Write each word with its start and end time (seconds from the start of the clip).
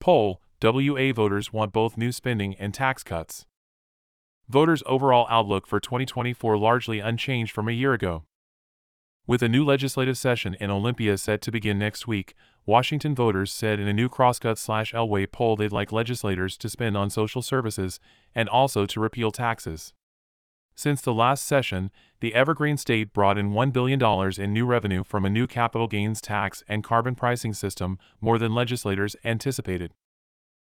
Poll 0.00 0.40
WA 0.62 1.12
voters 1.12 1.52
want 1.52 1.72
both 1.72 1.96
new 1.96 2.12
spending 2.12 2.54
and 2.56 2.72
tax 2.72 3.02
cuts. 3.02 3.46
Voters' 4.48 4.82
overall 4.86 5.26
outlook 5.28 5.66
for 5.66 5.80
2024 5.80 6.56
largely 6.56 7.00
unchanged 7.00 7.52
from 7.52 7.68
a 7.68 7.72
year 7.72 7.92
ago. 7.92 8.24
With 9.26 9.42
a 9.42 9.48
new 9.48 9.64
legislative 9.64 10.16
session 10.16 10.54
in 10.60 10.70
Olympia 10.70 11.18
set 11.18 11.42
to 11.42 11.50
begin 11.50 11.80
next 11.80 12.06
week, 12.06 12.34
Washington 12.64 13.14
voters 13.14 13.52
said 13.52 13.80
in 13.80 13.88
a 13.88 13.92
new 13.92 14.08
Crosscut 14.08 14.56
slash 14.56 14.92
Elway 14.92 15.30
poll 15.30 15.56
they'd 15.56 15.72
like 15.72 15.90
legislators 15.90 16.56
to 16.58 16.68
spend 16.68 16.96
on 16.96 17.10
social 17.10 17.42
services 17.42 17.98
and 18.34 18.48
also 18.48 18.86
to 18.86 19.00
repeal 19.00 19.32
taxes. 19.32 19.92
Since 20.78 21.00
the 21.00 21.14
last 21.14 21.46
session, 21.46 21.90
the 22.20 22.34
Evergreen 22.34 22.76
state 22.76 23.14
brought 23.14 23.38
in 23.38 23.52
$1 23.52 23.72
billion 23.72 23.98
in 24.38 24.52
new 24.52 24.66
revenue 24.66 25.04
from 25.04 25.24
a 25.24 25.30
new 25.30 25.46
capital 25.46 25.88
gains 25.88 26.20
tax 26.20 26.62
and 26.68 26.84
carbon 26.84 27.14
pricing 27.14 27.54
system, 27.54 27.98
more 28.20 28.38
than 28.38 28.54
legislators 28.54 29.16
anticipated. 29.24 29.94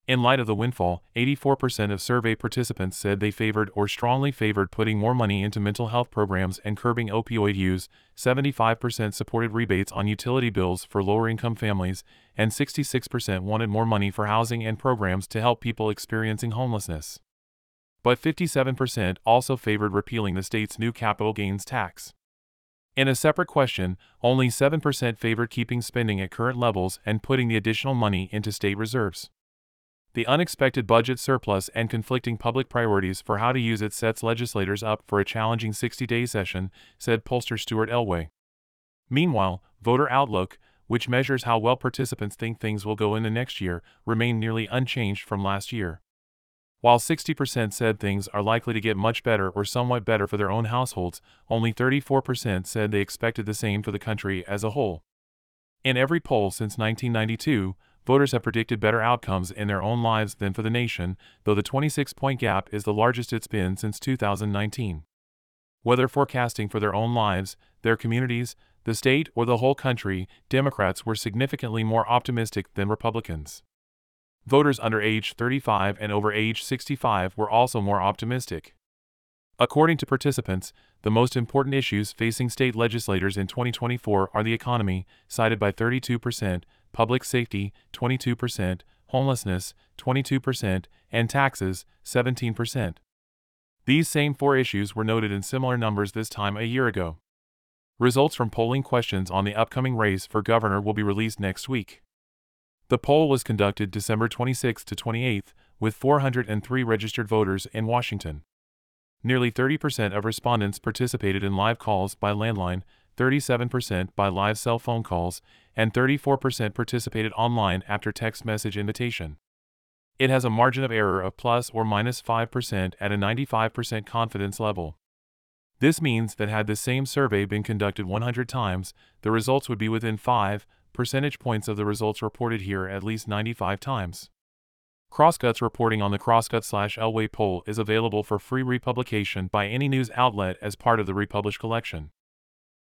In 0.07 0.23
light 0.23 0.39
of 0.39 0.47
the 0.47 0.55
windfall, 0.55 1.03
84% 1.17 1.91
of 1.91 2.01
survey 2.01 2.35
participants 2.35 2.95
said 2.95 3.19
they 3.19 3.31
favored 3.31 3.69
or 3.73 3.89
strongly 3.89 4.31
favored 4.31 4.71
putting 4.71 4.97
more 4.97 5.13
money 5.13 5.43
into 5.43 5.59
mental 5.59 5.87
health 5.87 6.09
programs 6.09 6.59
and 6.59 6.77
curbing 6.77 7.09
opioid 7.09 7.55
use, 7.55 7.89
75% 8.15 9.13
supported 9.13 9.51
rebates 9.51 9.91
on 9.91 10.07
utility 10.07 10.49
bills 10.49 10.85
for 10.85 11.03
lower 11.03 11.27
income 11.27 11.55
families, 11.55 12.05
and 12.37 12.51
66% 12.51 13.41
wanted 13.41 13.69
more 13.69 13.85
money 13.85 14.09
for 14.09 14.27
housing 14.27 14.65
and 14.65 14.79
programs 14.79 15.27
to 15.27 15.41
help 15.41 15.59
people 15.59 15.89
experiencing 15.89 16.51
homelessness 16.51 17.19
but 18.07 18.21
57% 18.21 19.17
also 19.25 19.57
favored 19.57 19.91
repealing 19.91 20.35
the 20.35 20.41
state's 20.41 20.79
new 20.79 20.93
capital 20.93 21.33
gains 21.33 21.65
tax. 21.65 22.13
In 22.95 23.09
a 23.09 23.13
separate 23.13 23.49
question, 23.49 23.97
only 24.23 24.47
7% 24.47 25.17
favored 25.17 25.49
keeping 25.49 25.81
spending 25.81 26.21
at 26.21 26.31
current 26.31 26.57
levels 26.57 27.01
and 27.05 27.21
putting 27.21 27.49
the 27.49 27.57
additional 27.57 27.95
money 27.95 28.29
into 28.31 28.53
state 28.53 28.77
reserves. 28.77 29.29
The 30.13 30.25
unexpected 30.25 30.87
budget 30.87 31.19
surplus 31.19 31.69
and 31.75 31.89
conflicting 31.89 32.37
public 32.37 32.69
priorities 32.69 33.19
for 33.19 33.39
how 33.39 33.51
to 33.51 33.59
use 33.59 33.81
it 33.81 33.91
sets 33.91 34.23
legislators 34.23 34.83
up 34.83 35.03
for 35.05 35.19
a 35.19 35.25
challenging 35.25 35.73
60 35.73 36.07
day 36.07 36.25
session, 36.25 36.71
said 36.97 37.25
pollster 37.25 37.59
Stuart 37.59 37.89
Elway. 37.89 38.29
Meanwhile, 39.09 39.61
Voter 39.81 40.09
Outlook, 40.09 40.57
which 40.87 41.09
measures 41.09 41.43
how 41.43 41.57
well 41.57 41.75
participants 41.75 42.37
think 42.37 42.61
things 42.61 42.85
will 42.85 42.95
go 42.95 43.15
in 43.15 43.23
the 43.23 43.29
next 43.29 43.59
year, 43.59 43.83
remained 44.05 44.39
nearly 44.39 44.65
unchanged 44.71 45.27
from 45.27 45.43
last 45.43 45.73
year. 45.73 45.99
While 46.81 46.99
60% 46.99 47.73
said 47.73 47.99
things 47.99 48.27
are 48.29 48.43
likely 48.43 48.73
to 48.73 48.81
get 48.81 48.97
much 48.97 49.23
better 49.23 49.49
or 49.49 49.65
somewhat 49.65 50.05
better 50.05 50.27
for 50.27 50.37
their 50.37 50.51
own 50.51 50.65
households, 50.65 51.21
only 51.49 51.73
34% 51.73 52.67
said 52.67 52.91
they 52.91 53.01
expected 53.01 53.45
the 53.45 53.55
same 53.55 53.81
for 53.81 53.91
the 53.91 53.99
country 53.99 54.45
as 54.47 54.63
a 54.63 54.71
whole. 54.71 55.03
In 55.83 55.97
every 55.97 56.19
poll 56.19 56.51
since 56.51 56.77
1992, 56.77 57.75
voters 58.05 58.31
have 58.31 58.43
predicted 58.43 58.79
better 58.79 59.01
outcomes 59.01 59.49
in 59.49 59.67
their 59.67 59.81
own 59.81 60.03
lives 60.03 60.35
than 60.35 60.53
for 60.53 60.61
the 60.61 60.69
nation, 60.69 61.17
though 61.45 61.55
the 61.55 61.63
26 61.63 62.13
point 62.13 62.39
gap 62.39 62.69
is 62.71 62.83
the 62.83 62.93
largest 62.93 63.33
it's 63.33 63.47
been 63.47 63.75
since 63.75 63.99
2019. 63.99 65.03
Whether 65.81 66.07
forecasting 66.07 66.69
for 66.69 66.79
their 66.79 66.93
own 66.93 67.15
lives, 67.15 67.57
their 67.81 67.97
communities, 67.97 68.55
the 68.83 68.93
state, 68.93 69.29
or 69.35 69.45
the 69.45 69.57
whole 69.57 69.75
country, 69.75 70.27
Democrats 70.47 71.05
were 71.05 71.15
significantly 71.15 71.83
more 71.83 72.07
optimistic 72.07 72.73
than 72.75 72.87
Republicans. 72.87 73.63
Voters 74.47 74.79
under 74.79 75.01
age 75.01 75.33
35 75.33 75.97
and 75.99 76.09
over 76.09 76.31
age 76.31 76.63
65 76.63 77.35
were 77.35 77.49
also 77.49 77.81
more 77.81 78.01
optimistic. 78.01 78.75
According 79.59 79.97
to 79.97 80.05
participants, 80.05 80.71
the 81.01 81.11
most 81.11 81.35
important 81.35 81.75
issues 81.75 82.13
facing 82.13 82.49
state 82.49 82.73
legislators 82.73 83.35
in 83.35 83.47
2024 83.47 84.29
are 84.33 84.43
the 84.43 84.53
economy, 84.53 85.05
cited 85.27 85.59
by 85.59 85.73
32%, 85.73 86.63
public 86.93 87.25
safety, 87.25 87.73
22%, 87.91 88.81
homelessness, 89.07 89.73
22%, 89.97 90.85
and 91.11 91.29
taxes, 91.29 91.85
17%. 92.05 92.95
These 93.85 94.07
same 94.07 94.33
four 94.33 94.55
issues 94.55 94.95
were 94.95 95.03
noted 95.03 95.29
in 95.29 95.43
similar 95.43 95.77
numbers 95.77 96.13
this 96.13 96.29
time 96.29 96.55
a 96.55 96.63
year 96.63 96.87
ago. 96.87 97.17
Results 97.99 98.35
from 98.35 98.49
polling 98.49 98.83
questions 98.83 99.29
on 99.29 99.43
the 99.43 99.55
upcoming 99.55 99.97
race 99.97 100.25
for 100.25 100.41
governor 100.41 100.79
will 100.79 100.93
be 100.93 101.03
released 101.03 101.37
next 101.37 101.67
week. 101.67 102.01
The 102.89 102.97
poll 102.97 103.27
was 103.27 103.43
conducted 103.43 103.91
December 103.91 104.29
26 104.29 104.85
to 104.85 104.95
28, 104.95 105.53
with 105.79 105.95
403 105.95 106.83
registered 106.83 107.27
voters 107.27 107.65
in 107.73 107.85
Washington. 107.85 108.43
Nearly 109.23 109.51
30% 109.51 110.15
of 110.15 110.23
respondents 110.23 110.79
participated 110.79 111.43
in 111.43 111.57
live 111.57 111.79
calls 111.79 112.15
by 112.15 112.31
landline, 112.31 112.83
37% 113.17 114.09
by 114.15 114.29
live 114.29 114.57
cell 114.57 114.79
phone 114.79 115.03
calls, 115.03 115.41
and 115.75 115.93
34% 115.93 116.73
participated 116.73 117.33
online 117.33 117.83
after 117.89 118.11
text 118.11 118.45
message 118.45 118.77
invitation. 118.77 119.37
It 120.17 120.29
has 120.29 120.45
a 120.45 120.49
margin 120.49 120.83
of 120.83 120.91
error 120.91 121.21
of 121.21 121.35
plus 121.35 121.69
or 121.71 121.83
minus 121.83 122.21
5% 122.21 122.93
at 122.99 123.11
a 123.11 123.17
95% 123.17 124.05
confidence 124.05 124.59
level. 124.59 124.97
This 125.79 126.01
means 126.01 126.35
that 126.35 126.49
had 126.49 126.65
the 126.67 126.75
same 126.75 127.05
survey 127.05 127.45
been 127.45 127.63
conducted 127.63 128.05
100 128.05 128.47
times, 128.49 128.93
the 129.21 129.29
results 129.29 129.67
would 129.67 129.77
be 129.77 129.89
within 129.89 130.17
5, 130.17 130.65
percentage 130.97 131.37
points 131.37 131.67
of 131.67 131.77
the 131.77 131.85
results 131.85 132.23
reported 132.23 132.61
here 132.61 132.87
at 132.87 133.03
least 133.03 133.27
95 133.27 133.79
times. 133.79 134.31
Crosscuts 135.11 135.61
reporting 135.61 136.01
on 136.01 136.09
the 136.09 136.17
Crosscut 136.17 136.63
slash 136.63 136.97
Elway 136.97 137.31
poll 137.31 137.63
is 137.67 137.77
available 137.77 138.23
for 138.23 138.39
free 138.39 138.63
republication 138.63 139.47
by 139.47 139.67
any 139.67 139.87
news 139.87 140.09
outlet 140.15 140.57
as 140.59 140.75
part 140.75 140.99
of 140.99 141.05
the 141.05 141.13
Republish 141.13 141.59
collection. 141.59 142.09